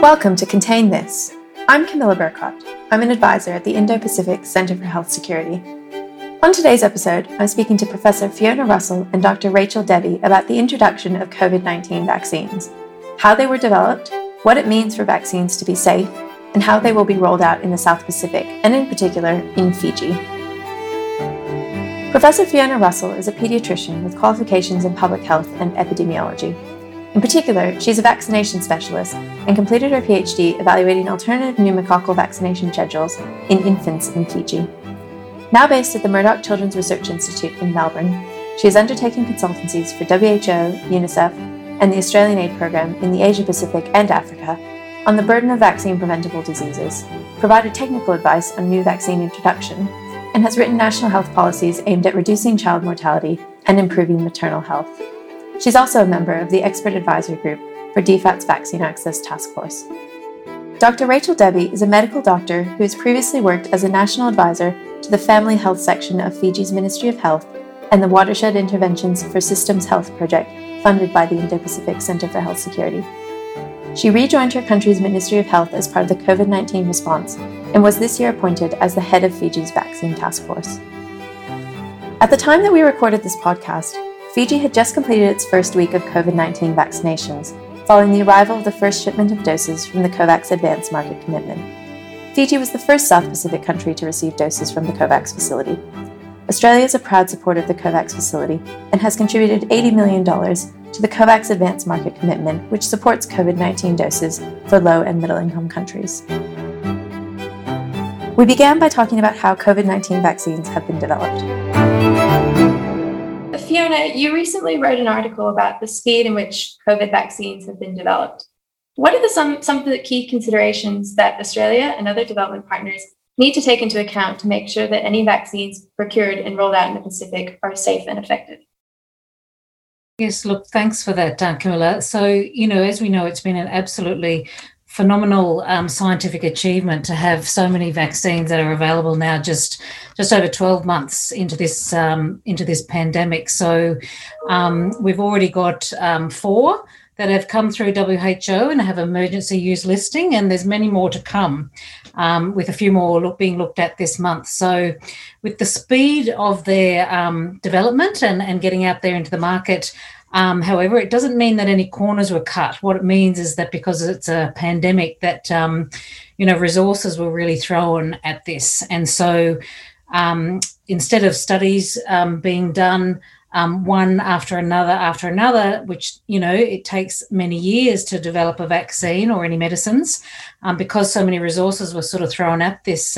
[0.00, 1.34] Welcome to Contain This.
[1.66, 2.62] I'm Camilla Burkot.
[2.92, 5.60] I'm an advisor at the Indo Pacific Center for Health Security.
[6.40, 9.50] On today's episode, I'm speaking to Professor Fiona Russell and Dr.
[9.50, 12.70] Rachel Devi about the introduction of COVID 19 vaccines,
[13.18, 14.12] how they were developed,
[14.44, 16.08] what it means for vaccines to be safe,
[16.54, 19.72] and how they will be rolled out in the South Pacific, and in particular in
[19.72, 20.12] Fiji.
[22.12, 26.54] Professor Fiona Russell is a pediatrician with qualifications in public health and epidemiology.
[27.14, 33.18] In particular, she's a vaccination specialist and completed her PhD evaluating alternative pneumococcal vaccination schedules
[33.48, 34.68] in infants in Fiji.
[35.50, 38.12] Now based at the Murdoch Children's Research Institute in Melbourne,
[38.58, 41.32] she is undertaking consultancies for WHO, UNICEF,
[41.80, 44.58] and the Australian Aid Programme in the Asia Pacific and Africa
[45.06, 47.04] on the burden of vaccine preventable diseases,
[47.38, 49.88] provided technical advice on new vaccine introduction,
[50.34, 55.00] and has written national health policies aimed at reducing child mortality and improving maternal health.
[55.60, 57.58] She's also a member of the Expert Advisory Group
[57.92, 59.86] for DFAT's Vaccine Access Task Force.
[60.78, 61.06] Dr.
[61.06, 65.10] Rachel Devi is a medical doctor who has previously worked as a national advisor to
[65.10, 67.46] the Family Health section of Fiji's Ministry of Health
[67.90, 70.48] and the Watershed Interventions for Systems Health project
[70.84, 73.04] funded by the Indo Pacific Center for Health Security.
[73.96, 77.82] She rejoined her country's Ministry of Health as part of the COVID 19 response and
[77.82, 80.78] was this year appointed as the head of Fiji's vaccine task force.
[82.20, 83.96] At the time that we recorded this podcast,
[84.34, 88.64] Fiji had just completed its first week of COVID 19 vaccinations, following the arrival of
[88.64, 91.58] the first shipment of doses from the COVAX Advance Market Commitment.
[92.34, 95.78] Fiji was the first South Pacific country to receive doses from the COVAX facility.
[96.50, 98.60] Australia is a proud supporter of the COVAX facility
[98.92, 103.96] and has contributed $80 million to the COVAX Advance Market Commitment, which supports COVID 19
[103.96, 106.22] doses for low and middle income countries.
[108.36, 111.67] We began by talking about how COVID 19 vaccines have been developed.
[113.68, 117.94] Fiona, you recently wrote an article about the speed in which COVID vaccines have been
[117.94, 118.46] developed.
[118.94, 123.02] What are the, some, some of the key considerations that Australia and other development partners
[123.36, 126.88] need to take into account to make sure that any vaccines procured and rolled out
[126.88, 128.58] in the Pacific are safe and effective?
[130.18, 132.02] Yes, look, thanks for that, uh, Camilla.
[132.02, 134.48] So, you know, as we know, it's been an absolutely
[134.98, 139.80] phenomenal um, scientific achievement to have so many vaccines that are available now just
[140.16, 143.48] just over 12 months into this um, into this pandemic.
[143.48, 143.96] So
[144.48, 149.86] um, we've already got um, four that have come through WHO and have emergency use
[149.86, 151.70] listing, and there's many more to come,
[152.18, 154.48] um, with a few more look, being looked at this month.
[154.48, 154.94] So,
[155.42, 159.94] with the speed of their um, development and, and getting out there into the market,
[160.32, 162.82] um, however, it doesn't mean that any corners were cut.
[162.82, 165.88] What it means is that because it's a pandemic, that um,
[166.36, 169.58] you know resources were really thrown at this, and so
[170.12, 173.20] um, instead of studies um, being done
[173.52, 178.60] um, one after another after another, which you know it takes many years to develop
[178.60, 180.22] a vaccine or any medicines,
[180.62, 183.16] um, because so many resources were sort of thrown at this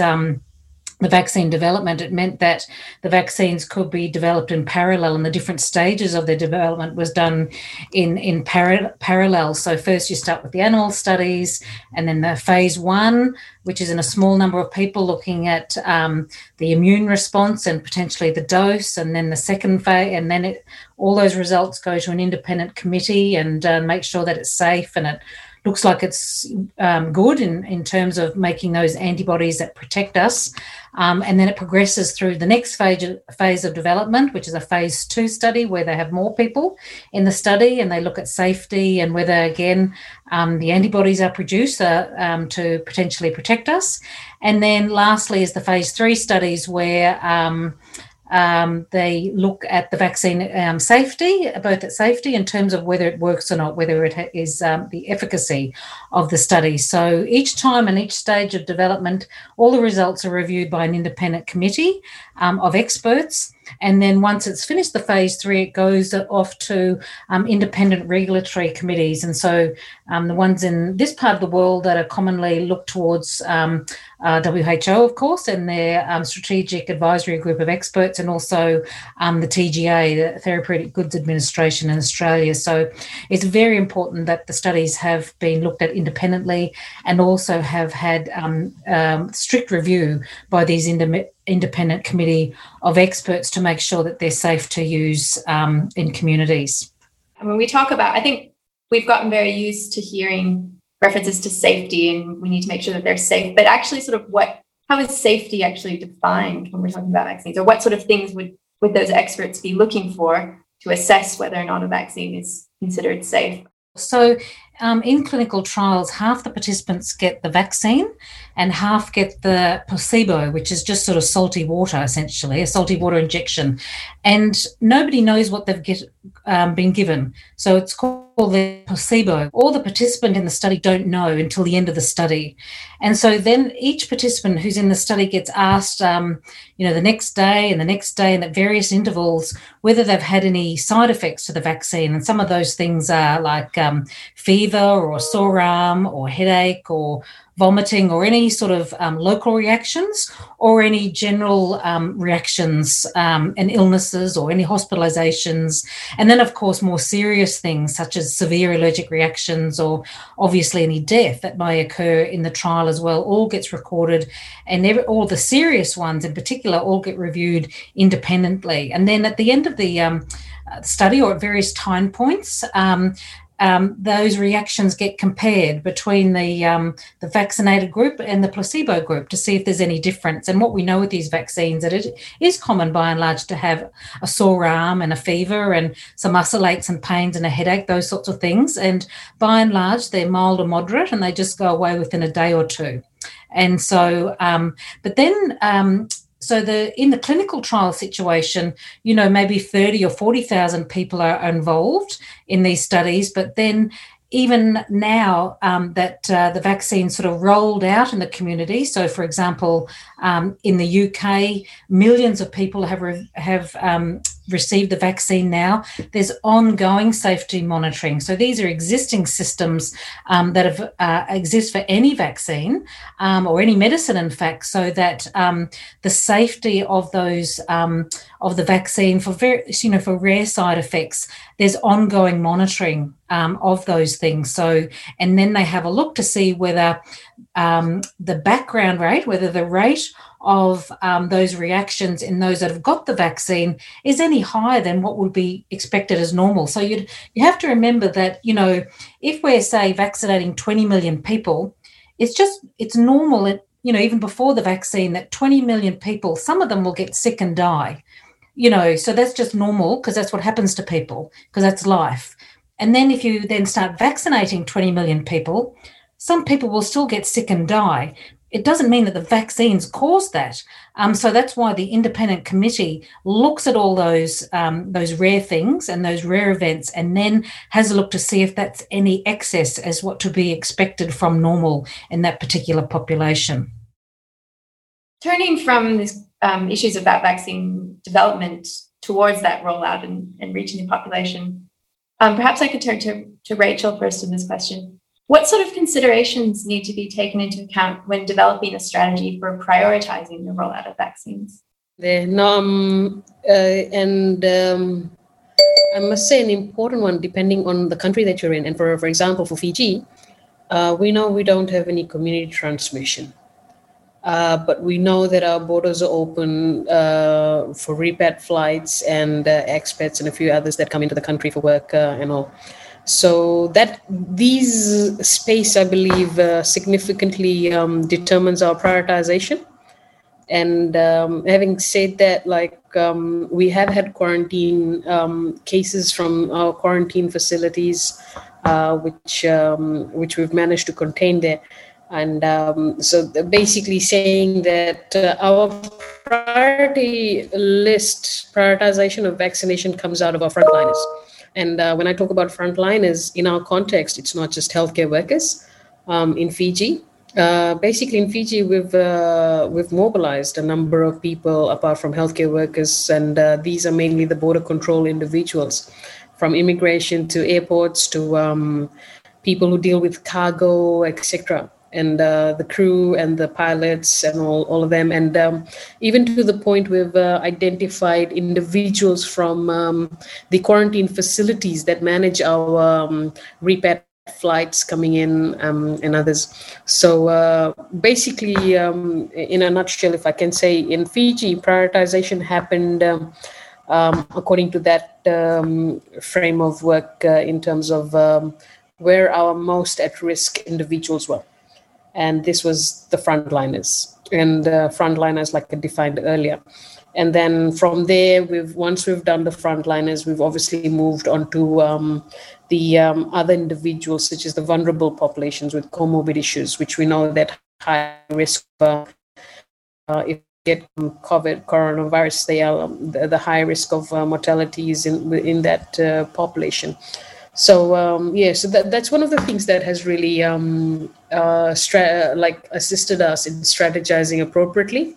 [1.00, 2.66] the vaccine development, it meant that
[3.02, 7.10] the vaccines could be developed in parallel, and the different stages of their development was
[7.12, 7.48] done
[7.92, 9.54] in in par- parallel.
[9.54, 11.62] So first you start with the animal studies,
[11.96, 13.34] and then the phase one,
[13.64, 16.28] which is in a small number of people, looking at um,
[16.58, 20.64] the immune response and potentially the dose, and then the second phase, and then it,
[20.98, 24.96] all those results go to an independent committee and uh, make sure that it's safe
[24.96, 25.20] and it
[25.64, 30.52] looks like it's um, good in, in terms of making those antibodies that protect us.
[30.94, 33.04] Um, and then it progresses through the next phase,
[33.38, 36.76] phase of development, which is a phase two study where they have more people
[37.12, 39.94] in the study and they look at safety and whether, again,
[40.32, 44.00] um, the antibodies are produced uh, um, to potentially protect us.
[44.42, 47.20] And then lastly is the phase three studies where
[48.30, 53.06] um, they look at the vaccine um, safety, both at safety in terms of whether
[53.06, 55.74] it works or not, whether it is um, the efficacy
[56.12, 56.78] of the study.
[56.78, 59.26] So each time and each stage of development,
[59.56, 62.00] all the results are reviewed by an independent committee
[62.36, 63.52] um, of experts.
[63.80, 66.98] And then once it's finished the phase three, it goes off to
[67.28, 69.22] um, independent regulatory committees.
[69.22, 69.72] And so
[70.10, 73.86] um, the ones in this part of the world that are commonly looked towards um,
[74.22, 78.82] uh, WHO, of course, and their um, strategic advisory group of experts, and also
[79.18, 82.54] um, the TGA, the Therapeutic Goods Administration in Australia.
[82.54, 82.90] So
[83.30, 86.74] it's very important that the studies have been looked at independently
[87.04, 90.20] and also have had um, strict review
[90.50, 95.42] by these independent independent committee of experts to make sure that they're safe to use
[95.48, 96.92] um, in communities.
[97.38, 98.52] And when we talk about, I think
[98.90, 102.92] we've gotten very used to hearing references to safety and we need to make sure
[102.94, 106.88] that they're safe, but actually sort of what, how is safety actually defined when we're
[106.88, 110.62] talking about vaccines or what sort of things would, would those experts be looking for
[110.82, 113.64] to assess whether or not a vaccine is considered safe?
[113.96, 114.36] So
[114.80, 118.08] um, in clinical trials, half the participants get the vaccine
[118.56, 122.96] and half get the placebo, which is just sort of salty water, essentially, a salty
[122.96, 123.80] water injection.
[124.24, 126.02] And nobody knows what they've get,
[126.50, 127.32] um, been given.
[127.54, 129.50] So it's called the placebo.
[129.52, 132.56] All the participant in the study don't know until the end of the study.
[133.00, 136.42] And so then each participant who's in the study gets asked, um,
[136.76, 140.20] you know, the next day and the next day and at various intervals whether they've
[140.20, 142.14] had any side effects to the vaccine.
[142.14, 147.22] And some of those things are like um, fever or sore arm or headache or
[147.56, 153.70] vomiting or any sort of um, local reactions or any general um, reactions um, and
[153.70, 155.86] illnesses or any hospitalizations.
[156.18, 160.04] And then, of course, more serious things such as severe allergic reactions or
[160.38, 164.30] obviously any death that may occur in the trial as well, all gets recorded.
[164.66, 168.92] And every, all the serious ones in particular all get reviewed independently.
[168.92, 170.26] And then at the end of the um,
[170.82, 172.64] study or at various time points,
[173.60, 179.28] um, those reactions get compared between the um, the vaccinated group and the placebo group
[179.28, 180.48] to see if there's any difference.
[180.48, 183.56] And what we know with these vaccines that it is common by and large to
[183.56, 183.90] have
[184.22, 187.86] a sore arm and a fever and some muscle aches and pains and a headache,
[187.86, 188.78] those sorts of things.
[188.78, 189.06] And
[189.38, 192.54] by and large, they're mild or moderate, and they just go away within a day
[192.54, 193.02] or two.
[193.52, 196.08] And so, um, but then um,
[196.40, 201.48] so the in the clinical trial situation you know maybe 30 or 40,000 people are
[201.48, 203.90] involved in these studies but then
[204.30, 209.08] even now um, that uh, the vaccine sort of rolled out in the community, so
[209.08, 209.88] for example,
[210.22, 214.22] um, in the UK, millions of people have re- have um,
[214.52, 215.84] received the vaccine now.
[216.12, 218.20] There's ongoing safety monitoring.
[218.20, 219.94] So these are existing systems
[220.26, 222.86] um, that have uh, exist for any vaccine
[223.18, 225.68] um, or any medicine, in fact, so that um,
[226.02, 228.08] the safety of those um,
[228.42, 231.28] of the vaccine for you know for rare side effects,
[231.58, 234.52] there's ongoing monitoring um, of those things.
[234.52, 234.88] So
[235.18, 237.00] and then they have a look to see whether
[237.54, 240.10] um, the background rate, whether the rate
[240.40, 245.02] of um, those reactions in those that have got the vaccine is any higher than
[245.02, 246.66] what would be expected as normal.
[246.66, 248.84] So you you have to remember that you know
[249.20, 251.76] if we're say vaccinating 20 million people,
[252.18, 253.46] it's just it's normal.
[253.46, 256.94] It, you know even before the vaccine that 20 million people, some of them will
[256.94, 258.02] get sick and die.
[258.60, 262.36] You know, so that's just normal because that's what happens to people because that's life.
[262.78, 265.76] And then if you then start vaccinating 20 million people,
[266.18, 268.14] some people will still get sick and die
[268.50, 270.62] it doesn't mean that the vaccines cause that.
[270.96, 275.88] Um, so that's why the independent committee looks at all those um, those rare things
[275.88, 279.78] and those rare events, and then has a look to see if that's any excess
[279.78, 283.70] as what to be expected from normal in that particular population.
[285.22, 288.66] Turning from these um, issues about vaccine development
[289.02, 291.68] towards that rollout and, and reaching the population,
[292.20, 295.00] um, perhaps I could turn to, to Rachel first in this question.
[295.26, 299.58] What sort of considerations need to be taken into account when developing a strategy for
[299.58, 301.62] prioritizing the rollout of vaccines?
[302.40, 305.10] um, uh, and um,
[305.94, 308.66] I must say an important one, depending on the country that you're in.
[308.66, 310.04] And for for example, for Fiji,
[310.70, 313.32] uh, we know we don't have any community transmission.
[314.22, 319.64] Uh, but we know that our borders are open uh, for repat flights and uh,
[319.64, 322.52] expats and a few others that come into the country for work uh, and all.
[323.04, 329.64] So that these space, I believe, uh, significantly um, determines our prioritization.
[330.50, 336.72] And um, having said that, like um, we have had quarantine um, cases from our
[336.72, 338.20] quarantine facilities,
[338.64, 341.60] uh, which um, which we've managed to contain there.
[342.10, 345.68] And um, so basically saying that uh, our
[346.24, 350.98] priority list prioritization of vaccination comes out of our frontliners.
[351.54, 355.64] And uh, when I talk about frontliners in our context, it's not just healthcare workers.
[356.08, 357.02] Um, in Fiji,
[357.36, 362.50] uh, basically in Fiji, we've uh, we've mobilized a number of people apart from healthcare
[362.50, 365.92] workers, and uh, these are mainly the border control individuals,
[366.36, 368.90] from immigration to airports to um,
[369.44, 374.62] people who deal with cargo, etc and uh, the crew and the pilots and all,
[374.64, 375.10] all of them.
[375.12, 375.64] And um,
[376.00, 380.18] even to the point we've uh, identified individuals from um,
[380.50, 383.32] the quarantine facilities that manage our um,
[383.62, 384.02] repat
[384.38, 386.54] flights coming in um, and others.
[386.84, 393.02] So uh, basically, um, in a nutshell, if I can say, in Fiji, prioritization happened.
[393.88, 395.24] Um, according to that
[396.22, 398.12] frame of work, uh, in terms of
[398.98, 401.42] where our most at risk individuals were
[402.14, 406.60] and this was the frontliners and uh, frontliners like I defined earlier.
[407.14, 411.82] and then from there we've once we've done the frontliners we've obviously moved on to
[411.82, 412.24] um,
[412.68, 417.32] the um, other individuals such as the vulnerable populations with comorbid issues which we know
[417.32, 419.04] that high risk uh,
[420.08, 420.86] uh, if get
[421.22, 425.98] covid coronavirus they are um, the, the, high risk of uh, mortalities in in that
[425.98, 426.96] uh, population
[427.52, 431.74] so um, yeah so that, that's one of the things that has really um, uh,
[431.74, 435.16] stra- like assisted us in strategizing appropriately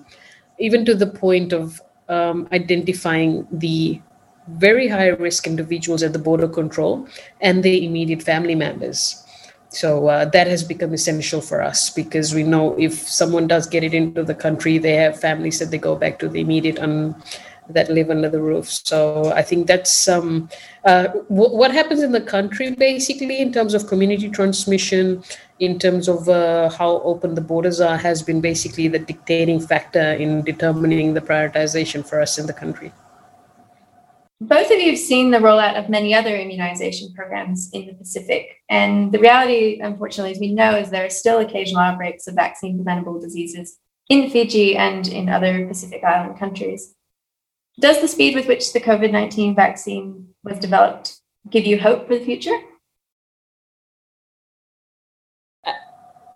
[0.60, 4.02] even to the point of um, identifying the
[4.48, 7.08] very high risk individuals at the border control
[7.42, 9.24] and their immediate family members.
[9.70, 13.84] So uh, that has become essential for us because we know if someone does get
[13.84, 17.16] it into the country, they have families that they go back to the immediate and
[17.70, 18.70] that live under the roof.
[18.70, 20.50] So I think that's um,
[20.86, 25.24] uh, w- what happens in the country basically in terms of community transmission,
[25.60, 30.14] in terms of uh, how open the borders are, has been basically the dictating factor
[30.14, 32.92] in determining the prioritization for us in the country.
[34.42, 38.62] Both of you have seen the rollout of many other immunization programs in the Pacific.
[38.68, 42.76] And the reality, unfortunately, as we know, is there are still occasional outbreaks of vaccine
[42.76, 43.78] preventable diseases
[44.10, 46.94] in Fiji and in other Pacific Island countries.
[47.80, 52.18] Does the speed with which the COVID 19 vaccine was developed give you hope for
[52.18, 52.58] the future?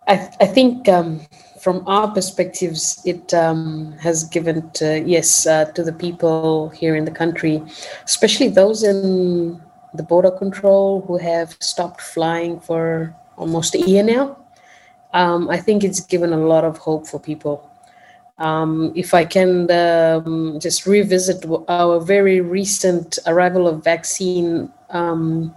[0.08, 1.20] I, I think um,
[1.60, 7.04] from our perspectives, it um, has given, to, yes, uh, to the people here in
[7.04, 7.62] the country,
[8.04, 9.60] especially those in
[9.94, 14.38] the border control who have stopped flying for almost a year now.
[15.12, 17.67] Um, I think it's given a lot of hope for people.
[18.38, 25.54] Um, if I can um, just revisit our very recent arrival of vaccine um,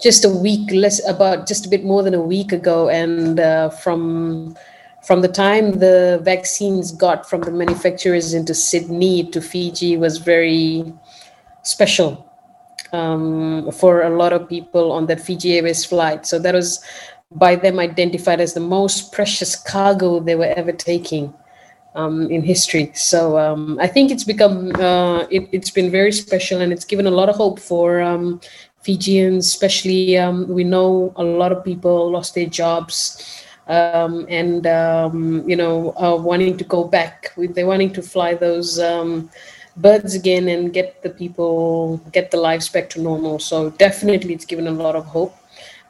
[0.00, 3.68] just a week less about just a bit more than a week ago and uh,
[3.68, 4.56] from
[5.04, 10.92] from the time the vaccines got from the manufacturers into Sydney to Fiji was very
[11.62, 12.30] special
[12.92, 16.26] um, for a lot of people on that Fiji Airways flight.
[16.26, 16.82] So that was
[17.32, 21.34] by them identified as the most precious cargo they were ever taking
[21.94, 22.90] um, in history.
[22.94, 27.06] So um, I think it's become uh, it, has been very special and it's given
[27.06, 28.40] a lot of hope for um,
[28.82, 33.44] Fijians, especially um, we know a lot of people lost their jobs.
[33.66, 35.92] Um, and um, you know,
[36.24, 38.78] wanting to go back, they're wanting to fly those
[39.78, 43.38] birds again and get the people, get the lives back to normal.
[43.38, 45.36] So definitely, it's given a lot of hope.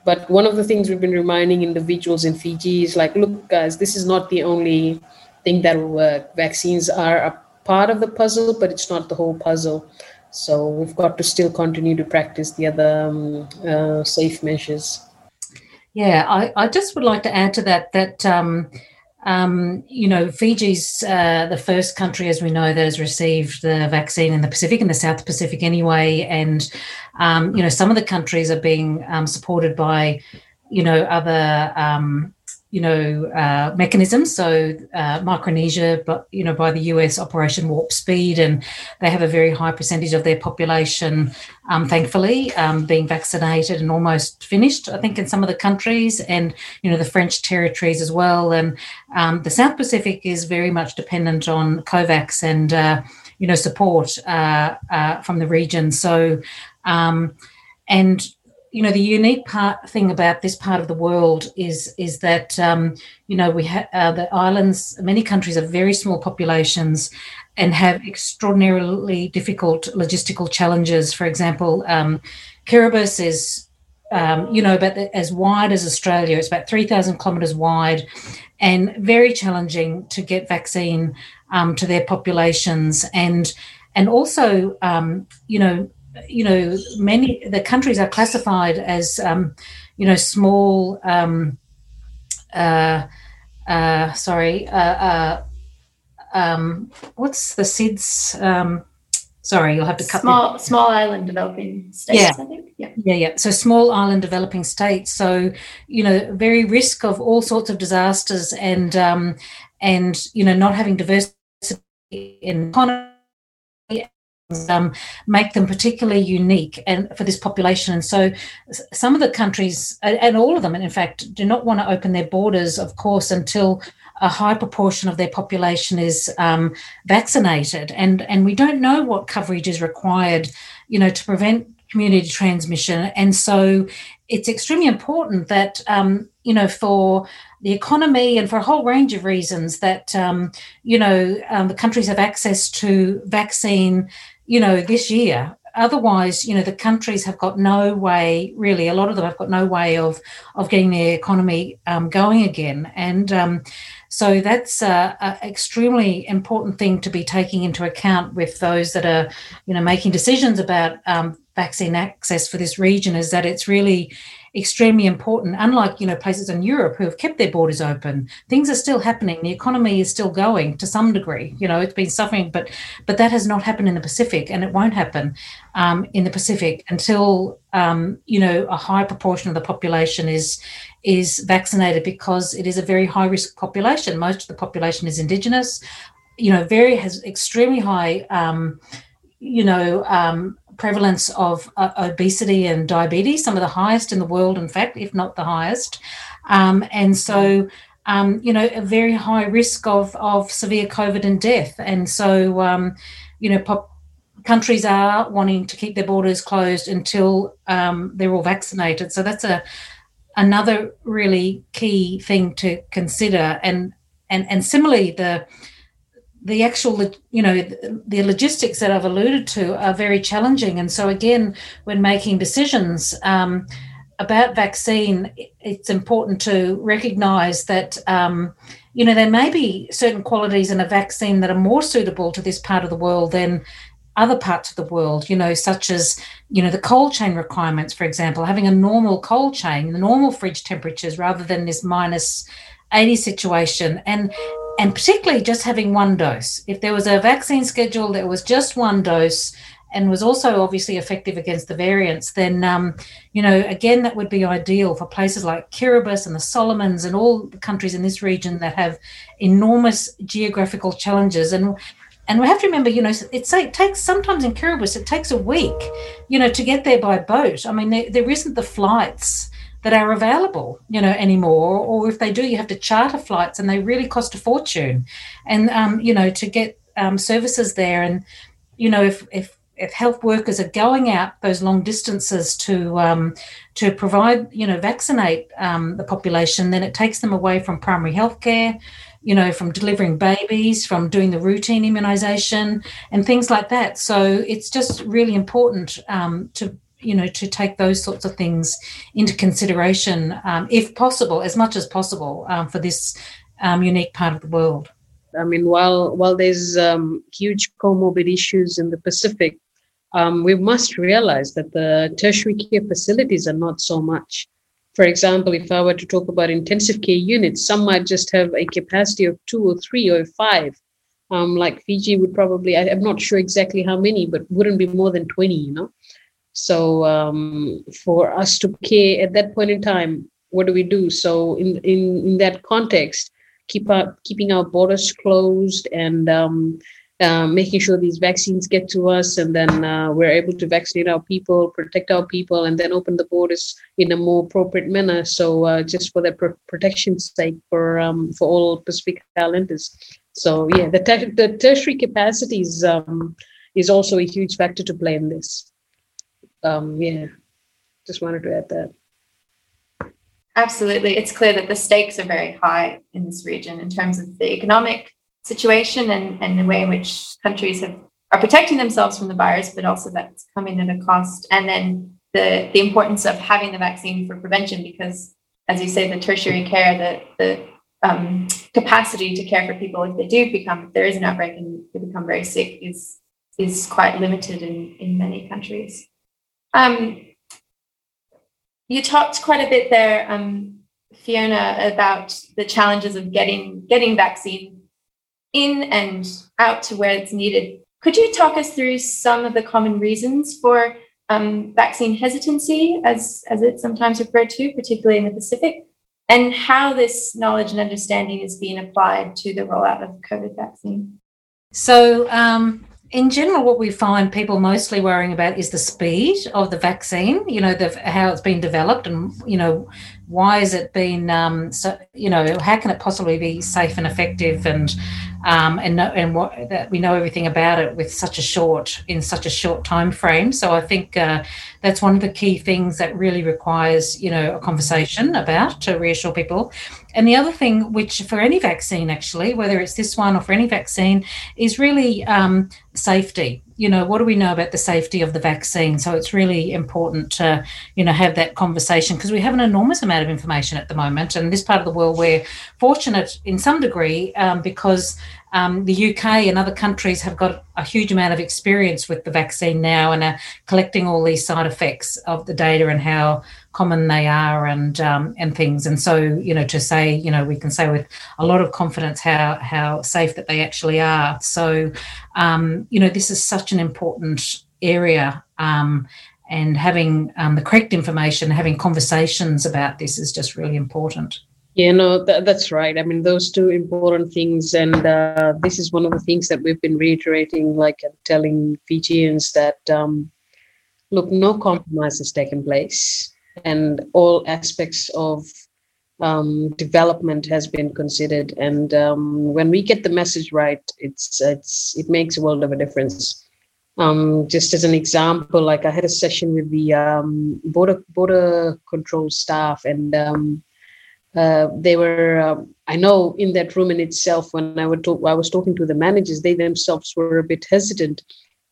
[0.05, 3.76] But one of the things we've been reminding individuals in Fiji is like, look, guys,
[3.76, 5.00] this is not the only
[5.45, 6.35] thing that will work.
[6.37, 9.90] Vaccines are a part of the puzzle, but it's not the whole puzzle.
[10.30, 15.00] So we've got to still continue to practice the other um, uh, safe measures.
[15.95, 18.71] Yeah, I, I, just would like to add to that that um,
[19.25, 23.88] um, you know Fiji's uh, the first country, as we know, that has received the
[23.90, 26.71] vaccine in the Pacific, in the South Pacific anyway, and
[27.18, 30.21] um, you know some of the countries are being um, supported by
[30.71, 32.35] you know other um,
[32.70, 34.34] you know, uh, mechanisms.
[34.34, 38.62] So uh, Micronesia, but you know, by the US Operation Warp Speed, and
[39.00, 41.32] they have a very high percentage of their population,
[41.70, 44.88] um, thankfully, um, being vaccinated and almost finished.
[44.88, 48.52] I think in some of the countries, and you know, the French territories as well.
[48.52, 48.76] And
[49.16, 53.02] um, the South Pacific is very much dependent on COVAX and uh,
[53.38, 55.90] you know support uh, uh, from the region.
[55.90, 56.42] So.
[56.84, 57.34] Um,
[57.90, 58.26] and
[58.72, 62.58] you know the unique part thing about this part of the world is is that
[62.58, 62.94] um,
[63.26, 67.10] you know we have uh, the islands many countries have very small populations
[67.56, 71.12] and have extraordinarily difficult logistical challenges.
[71.12, 72.20] For example um,
[72.66, 73.68] kiribati is
[74.12, 78.06] um, you know about as wide as australia it's about 3000 kilometres wide
[78.60, 81.14] and very challenging to get vaccine
[81.52, 83.04] um, to their populations.
[83.14, 83.52] And
[83.94, 85.90] and also um, you know
[86.28, 89.54] you know, many the countries are classified as, um,
[89.96, 91.00] you know, small.
[91.04, 91.58] Um,
[92.52, 93.06] uh,
[93.66, 95.44] uh, sorry, uh, uh
[96.32, 98.40] um, what's the SIDS?
[98.42, 98.84] Um,
[99.42, 100.22] sorry, you'll have to cut.
[100.22, 102.20] Small, the, small island developing states.
[102.20, 102.30] Yeah.
[102.30, 102.75] I think.
[102.76, 102.92] Yeah.
[102.96, 103.37] yeah, yeah.
[103.37, 105.12] So small island developing states.
[105.12, 105.52] So
[105.87, 109.37] you know, very risk of all sorts of disasters and um,
[109.80, 111.34] and you know, not having diversity
[112.10, 113.07] in economy
[114.69, 114.95] um,
[115.26, 117.93] make them particularly unique and for this population.
[117.93, 118.33] And so,
[118.93, 122.12] some of the countries, and all of them, in fact, do not want to open
[122.12, 123.83] their borders, of course, until
[124.21, 126.75] a high proportion of their population is um,
[127.07, 127.93] vaccinated.
[127.93, 130.50] And and we don't know what coverage is required,
[130.88, 133.07] you know, to prevent community transmission.
[133.17, 133.87] And so
[134.28, 137.26] it's extremely important that, um, you know, for
[137.62, 140.52] the economy and for a whole range of reasons that, um,
[140.83, 144.09] you know, um, the countries have access to vaccine,
[144.49, 145.55] you know, this year.
[145.75, 149.37] Otherwise, you know, the countries have got no way, really, a lot of them have
[149.37, 150.21] got no way of,
[150.57, 152.90] of getting their economy um, going again.
[152.97, 153.62] And, um,
[154.09, 159.31] so that's an extremely important thing to be taking into account with those that are,
[159.67, 163.14] you know, making decisions about um, vaccine access for this region.
[163.14, 164.11] Is that it's really
[164.55, 165.57] extremely important.
[165.59, 168.99] Unlike you know places in Europe who have kept their borders open, things are still
[168.99, 169.38] happening.
[169.43, 171.55] The economy is still going to some degree.
[171.59, 172.71] You know, it's been suffering, but
[173.07, 175.35] but that has not happened in the Pacific, and it won't happen
[175.75, 180.61] um, in the Pacific until um, you know a high proportion of the population is
[181.05, 184.19] is vaccinated because it is a very high risk population.
[184.19, 185.83] Most of the population is indigenous.
[186.37, 188.26] You know, very has extremely high.
[188.31, 188.81] Um,
[189.40, 194.25] you know, um, prevalence of uh, obesity and diabetes, some of the highest in the
[194.25, 196.00] world, in fact, if not the highest.
[196.49, 197.68] Um, and so,
[198.06, 201.75] um, you know, a very high risk of, of severe COVID and death.
[201.78, 202.94] And so, um,
[203.38, 203.90] you know, pop,
[204.44, 209.12] countries are wanting to keep their borders closed until um, they're all vaccinated.
[209.12, 209.62] So that's a
[210.37, 213.61] another really key thing to consider.
[213.62, 213.92] And
[214.30, 215.47] and and similarly, the
[216.49, 217.62] the actual you know
[218.07, 220.78] the logistics that i've alluded to are very challenging.
[220.78, 223.67] And so again when making decisions um,
[224.19, 228.52] about vaccine it's important to recognize that um,
[228.95, 232.43] you know there may be certain qualities in a vaccine that are more suitable to
[232.43, 233.64] this part of the world than
[234.17, 237.95] other parts of the world you know such as you know the cold chain requirements
[237.95, 242.49] for example having a normal cold chain the normal fridge temperatures rather than this minus
[242.93, 244.02] 80 situation.
[244.07, 244.33] And
[244.78, 246.62] and particularly just having one dose.
[246.68, 249.52] If there was a vaccine schedule that was just one dose
[249.92, 252.94] and was also obviously effective against the variants, then, um,
[253.32, 257.16] you know, again, that would be ideal for places like Kiribati and the Solomons and
[257.16, 258.99] all the countries in this region that have
[259.40, 261.52] enormous geographical challenges.
[261.52, 261.76] And
[262.28, 265.38] and we have to remember, you know, it takes sometimes in Kiribati, it takes a
[265.38, 265.80] week,
[266.28, 267.64] you know, to get there by boat.
[267.64, 269.50] I mean, there, there isn't the flights
[269.82, 271.78] that are available, you know, anymore.
[271.78, 275.06] Or if they do, you have to charter flights, and they really cost a fortune.
[275.47, 278.25] And um, you know, to get um, services there, and
[278.76, 283.34] you know, if if if health workers are going out those long distances to um,
[283.75, 288.12] to provide, you know, vaccinate um, the population, then it takes them away from primary
[288.12, 288.78] health care,
[289.23, 293.99] you know, from delivering babies, from doing the routine immunization and things like that.
[293.99, 298.76] So it's just really important um, to you know to take those sorts of things
[299.15, 303.17] into consideration um, if possible as much as possible um, for this
[303.61, 304.89] um, unique part of the world.
[305.39, 309.58] I mean while while there's um, huge comorbid issues in the pacific
[310.15, 314.49] um, we must realize that the tertiary care facilities are not so much.
[314.95, 318.52] For example if i were to talk about intensive care units some might just have
[318.54, 320.75] a capacity of two or three or five.
[321.30, 324.87] Um, like fiji would probably I, i'm not sure exactly how many but wouldn't be
[324.87, 325.91] more than 20 you know
[326.58, 331.08] so um, for us to care at that point in time, what do we do?
[331.08, 333.30] So in in, in that context,
[333.68, 336.80] keep up keeping our borders closed and um,
[337.21, 341.06] uh, making sure these vaccines get to us, and then uh, we're able to vaccinate
[341.06, 345.25] our people, protect our people, and then open the borders in a more appropriate manner.
[345.25, 349.97] So uh, just for the pr- protection's sake for um, for all Pacific Islanders.
[350.32, 353.36] So yeah, the, ter- the tertiary capacities um,
[353.76, 355.68] is also a huge factor to play in this
[356.62, 357.26] um, yeah,
[358.06, 358.92] just wanted to add that.
[360.56, 361.16] Absolutely.
[361.16, 364.52] It's clear that the stakes are very high in this region in terms of the
[364.52, 365.12] economic
[365.44, 367.94] situation and, and the way in which countries have,
[368.32, 371.47] are protecting themselves from the virus, but also that's coming at a cost.
[371.52, 375.36] And then the, the importance of having the vaccine for prevention, because
[375.68, 380.16] as you say, the tertiary care, the, the um, capacity to care for people if
[380.16, 383.18] they do become, if there is an outbreak and they become very sick is,
[383.58, 386.07] is quite limited in, in many countries.
[386.75, 387.25] Um,
[388.89, 390.81] you talked quite a bit there, um,
[391.15, 394.83] Fiona, about the challenges of getting getting vaccine
[395.52, 396.26] in and
[396.59, 397.81] out to where it's needed.
[398.00, 400.97] Could you talk us through some of the common reasons for
[401.28, 405.87] um, vaccine hesitancy, as as it's sometimes referred to, particularly in the Pacific,
[406.28, 411.21] and how this knowledge and understanding is being applied to the rollout of COVID vaccine?
[411.73, 416.71] So, um, in general, what we find people mostly worrying about is the speed of
[416.71, 417.49] the vaccine.
[417.49, 419.88] You know, the, how it's been developed, and you know,
[420.28, 424.06] why has it been um, so you know how can it possibly be safe and
[424.06, 424.95] effective and
[425.47, 429.02] um, and know, and what that we know everything about it with such a short
[429.08, 431.43] in such a short time frame so i think uh,
[431.82, 435.97] that's one of the key things that really requires you know a conversation about to
[435.97, 436.73] reassure people.
[437.14, 440.52] And the other thing which for any vaccine actually whether it's this one or for
[440.52, 441.25] any vaccine
[441.56, 445.38] is really um, safety you know what do we know about the safety of the
[445.38, 445.99] vaccine?
[445.99, 447.64] So it's really important to
[447.95, 450.95] you know have that conversation because we have an enormous amount of information at the
[450.95, 452.45] moment and this part of the world we're
[452.78, 455.17] fortunate in some degree um, because
[455.52, 459.30] um, the UK and other countries have got a huge amount of experience with the
[459.30, 464.08] vaccine now and are collecting all these side effects of the data and how common
[464.08, 465.87] they are and um, and things.
[465.87, 468.06] And so, you know, to say, you know, we can say with
[468.39, 471.39] a lot of confidence how how safe that they actually are.
[471.41, 471.93] So,
[472.37, 475.45] um, you know, this is such an important area.
[475.58, 476.08] Um,
[476.50, 481.41] and having um, the correct information, having conversations about this is just really important.
[481.78, 482.99] Yeah, no, th- that's right.
[482.99, 486.60] I mean, those two important things, and uh, this is one of the things that
[486.60, 490.28] we've been reiterating, like telling Fijians that um,
[491.12, 493.32] look, no compromise has taken place,
[493.64, 495.47] and all aspects of
[496.19, 498.54] um, development has been considered.
[498.58, 502.73] And um, when we get the message right, it's it's it makes a world of
[502.73, 503.49] a difference.
[503.99, 508.80] Um, just as an example, like I had a session with the um, border border
[508.91, 510.64] control staff, and um,
[511.36, 515.21] uh, they were um, i know in that room in itself when I, would talk,
[515.26, 518.23] I was talking to the managers they themselves were a bit hesitant.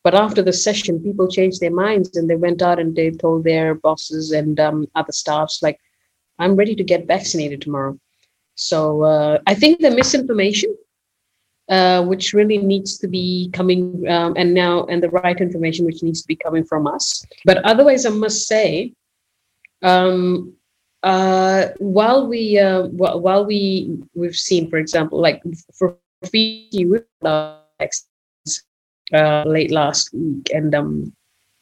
[0.03, 3.43] But after the session people changed their minds and they went out and they told
[3.43, 5.79] their bosses and um, other staffs like
[6.39, 7.99] i'm ready to get vaccinated tomorrow.
[8.55, 10.75] So uh, i think the misinformation
[11.69, 16.03] uh, which really needs to be coming um, and now and the right information which
[16.03, 17.27] needs to be coming from us.
[17.45, 18.95] But otherwise i must say
[19.83, 20.55] um,
[21.07, 25.41] uh, while we uh, while we we've seen, for example, like
[25.73, 26.85] for Fiji,
[27.23, 27.61] uh,
[29.47, 31.13] late last week, and um,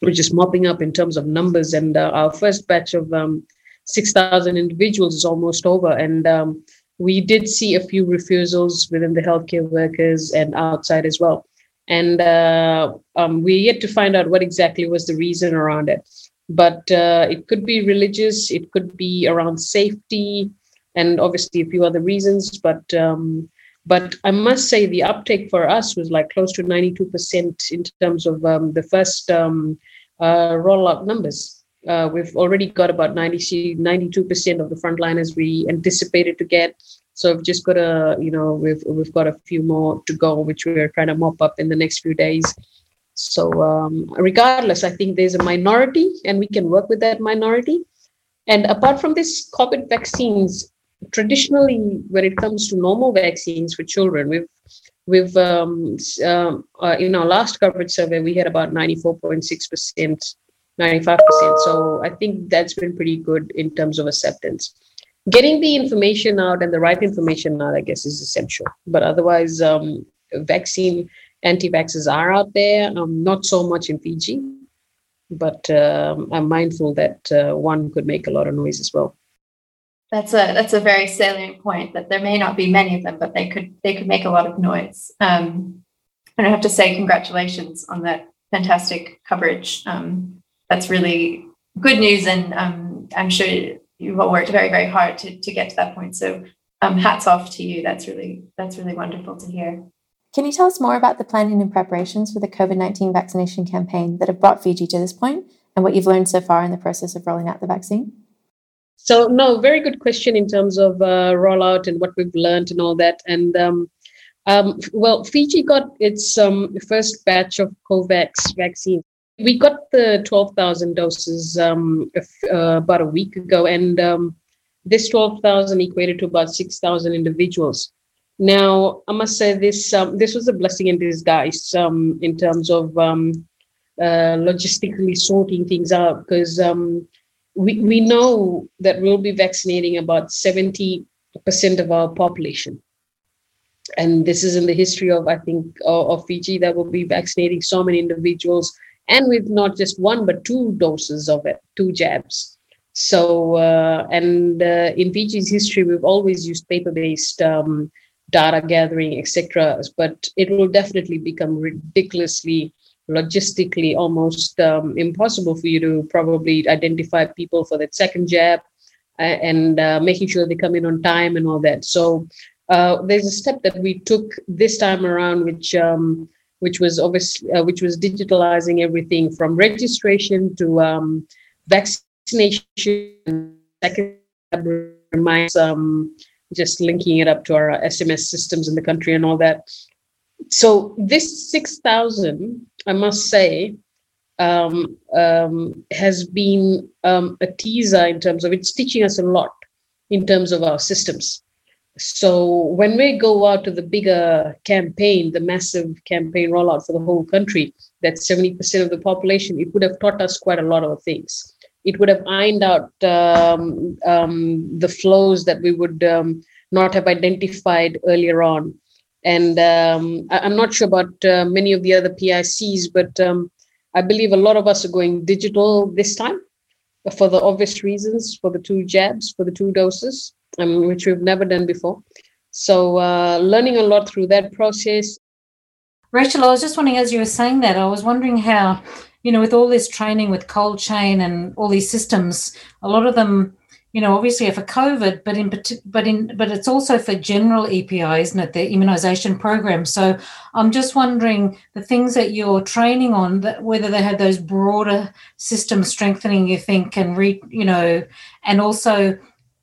[0.01, 1.75] we're just mopping up in terms of numbers.
[1.75, 3.47] And uh, our first batch of um,
[3.85, 6.65] six thousand individuals is almost over, and um,
[6.97, 11.45] we did see a few refusals within the healthcare workers and outside as well.
[11.87, 16.09] And uh, um, we're yet to find out what exactly was the reason around it
[16.49, 20.51] but uh, it could be religious, it could be around safety,
[20.95, 22.59] and obviously a few other reasons.
[22.59, 23.49] But um,
[23.87, 28.27] but I must say the uptake for us was like close to 92% in terms
[28.27, 29.79] of um, the first um,
[30.21, 31.63] uh, rollout numbers.
[31.87, 36.75] Uh, we've already got about 90, 92% of the frontliners we anticipated to get.
[37.13, 40.41] So we've just got a, you know, we've we've got a few more to go,
[40.41, 42.45] which we're trying to mop up in the next few days.
[43.15, 47.85] So, um, regardless, I think there's a minority, and we can work with that minority.
[48.47, 50.73] And apart from this, COVID vaccines,
[51.13, 54.47] traditionally, when it comes to normal vaccines for children, we've
[55.07, 60.35] we've um, um, uh, in our last coverage survey, we had about 94.6 percent,
[60.79, 61.59] 95 percent.
[61.61, 64.75] So I think that's been pretty good in terms of acceptance.
[65.31, 68.67] Getting the information out and the right information out, I guess, is essential.
[68.87, 71.09] But otherwise, um, vaccine
[71.45, 72.91] anti-vaxxers are out there.
[72.97, 74.43] Um, not so much in Fiji,
[75.31, 79.17] but um, I'm mindful that uh, one could make a lot of noise as well.
[80.11, 83.19] That's a that's a very salient point that there may not be many of them,
[83.19, 85.11] but they could they could make a lot of noise.
[85.21, 85.83] Um,
[86.37, 89.83] and I have to say congratulations on that fantastic coverage.
[89.87, 91.47] Um, that's really
[91.81, 93.47] good news, and um, I'm sure
[93.99, 96.17] you all worked very very hard to to get to that point.
[96.17, 96.45] So
[96.93, 97.83] hats off to you.
[97.83, 99.85] That's really that's really wonderful to hear.
[100.35, 103.65] Can you tell us more about the planning and preparations for the COVID 19 vaccination
[103.65, 106.73] campaign that have brought Fiji to this point and what you've learned so far in
[106.73, 108.13] the process of rolling out the vaccine?
[108.97, 112.81] So, no, very good question in terms of uh, rollout and what we've learned and
[112.81, 113.21] all that.
[113.27, 113.91] And um,
[114.47, 119.05] um, well, Fiji got its um, first batch of COVAX vaccine.
[119.39, 122.11] We got the 12,000 doses um,
[122.53, 124.35] uh, about a week ago, and um,
[124.85, 127.93] this 12,000 equated to about 6,000 individuals.
[128.39, 132.71] Now, I must say this um, this was a blessing in disguise um, in terms
[132.71, 133.47] of um,
[134.01, 137.07] uh, logistically sorting things out because um,
[137.55, 141.05] we, we know that we'll be vaccinating about 70%
[141.79, 142.83] of our population.
[143.97, 147.05] And this is in the history of, I think, of, of Fiji that we'll be
[147.05, 148.75] vaccinating so many individuals
[149.09, 152.59] and with not just one, but two doses of it, two jabs.
[152.95, 157.91] So, uh, and uh, in Fiji's history, we've always used paper based um,
[158.31, 159.81] data gathering, etc.
[159.97, 162.73] But it will definitely become ridiculously
[163.11, 168.61] logistically almost um, impossible for you to probably identify people for that second jab.
[169.19, 171.85] and uh, making sure they come in on time and all that.
[171.85, 172.27] So
[172.69, 176.29] uh, there's a step that we took this time around, which um,
[176.61, 181.27] which was obviously uh, which was digitalizing everything from registration to um,
[181.69, 182.65] vaccination.
[183.85, 184.17] Second,
[185.57, 186.17] um,
[186.55, 189.69] just linking it up to our SMS systems in the country and all that.
[190.51, 193.77] So this six thousand, I must say,
[194.39, 199.53] um, um, has been um, a teaser in terms of it's teaching us a lot
[200.11, 201.43] in terms of our systems.
[201.97, 207.05] So when we go out to the bigger campaign, the massive campaign rollout for the
[207.05, 210.83] whole country, that's 70% of the population, it would have taught us quite a lot
[210.83, 211.55] of things.
[211.85, 216.43] It would have ironed out um, um, the flows that we would um,
[216.73, 218.75] not have identified earlier on.
[219.25, 223.51] And um, I, am not sure about uh, many of the other PICs, but um,
[223.95, 226.41] I believe a lot of us are going digital this time
[227.17, 231.45] for the obvious reasons, for the two jabs, for the two doses, which we've never
[231.45, 232.03] done before.
[232.51, 235.19] So, uh, learning a lot through that process.
[236.13, 238.83] Rachel, I was just wondering, as you were saying that, I was wondering how,
[239.25, 243.07] you know, with all this training with cold chain and all these systems, a lot
[243.07, 243.57] of them
[243.95, 245.51] you know, obviously for COVID, but in
[245.87, 248.53] but in but it's also for general EPI, isn't it?
[248.53, 249.85] The immunization program.
[249.85, 250.19] So
[250.53, 255.15] I'm just wondering the things that you're training on, that whether they have those broader
[255.37, 258.03] system strengthening, you think, and re, you know,
[258.43, 259.17] and also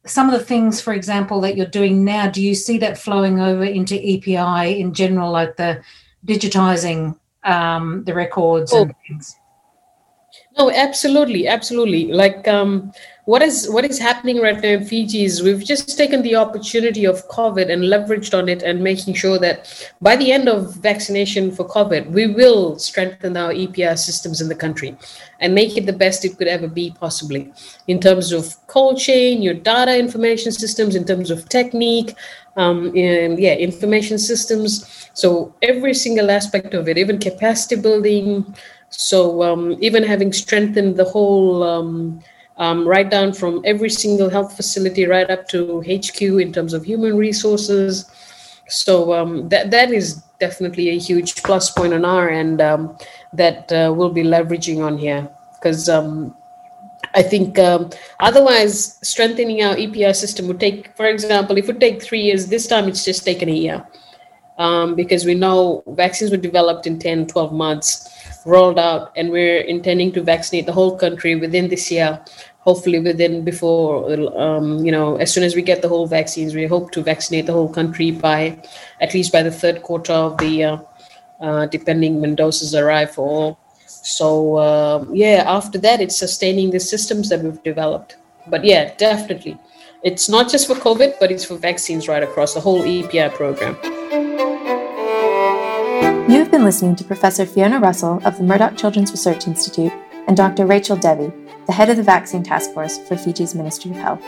[0.06, 2.30] some of the things, for example, that you're doing now.
[2.30, 5.84] Do you see that flowing over into EPI in general, like the
[6.26, 8.84] digitizing um, the records oh.
[8.84, 9.36] and things?
[10.58, 12.12] No, absolutely, absolutely.
[12.12, 12.92] Like um,
[13.26, 17.06] what is what is happening right now in Fiji is we've just taken the opportunity
[17.06, 21.52] of COVID and leveraged on it and making sure that by the end of vaccination
[21.52, 24.98] for COVID, we will strengthen our EPI systems in the country
[25.40, 27.54] and make it the best it could ever be possibly
[27.88, 32.14] in terms of cold chain, your data information systems, in terms of technique,
[32.58, 35.10] um, and yeah, information systems.
[35.14, 38.54] So every single aspect of it, even capacity building.
[38.92, 42.22] So um, even having strengthened the whole um,
[42.58, 46.84] um, right down from every single health facility right up to HQ in terms of
[46.84, 48.10] human resources.
[48.68, 52.98] So um, that that is definitely a huge plus point on our end um,
[53.34, 56.36] that uh, we'll be leveraging on here because um,
[57.14, 61.82] I think um, otherwise strengthening our EPI system would take, for example, if it would
[61.82, 63.86] take three years, this time it's just taken a year.
[64.58, 68.11] Um, because we know vaccines were developed in 10, 12 months,
[68.46, 72.20] rolled out, and we're intending to vaccinate the whole country within this year
[72.62, 74.06] hopefully within before
[74.40, 77.46] um, you know as soon as we get the whole vaccines we hope to vaccinate
[77.46, 78.58] the whole country by
[79.02, 80.82] at least by the third quarter of the year
[81.42, 83.60] uh, depending when doses arrive for all.
[83.88, 88.18] So uh, yeah after that it's sustaining the systems that we've developed.
[88.48, 89.58] But yeah definitely.
[90.04, 93.76] It's not just for covid but it's for vaccines right across the whole epi program
[96.52, 99.94] you have been listening to professor fiona russell of the murdoch children's research institute
[100.28, 101.32] and dr rachel devi
[101.66, 104.26] the head of the Vaccine Task Force for Fiji's Ministry of Health.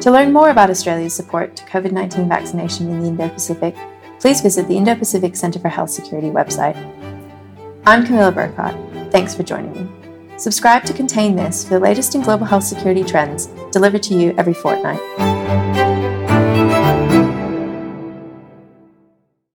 [0.00, 3.76] To learn more about Australia's support to COVID 19 vaccination in the Indo Pacific,
[4.20, 6.76] please visit the Indo Pacific Centre for Health Security website.
[7.84, 9.12] I'm Camilla Burkot.
[9.12, 10.38] Thanks for joining me.
[10.38, 14.34] Subscribe to Contain This for the latest in global health security trends, delivered to you
[14.38, 15.00] every fortnight.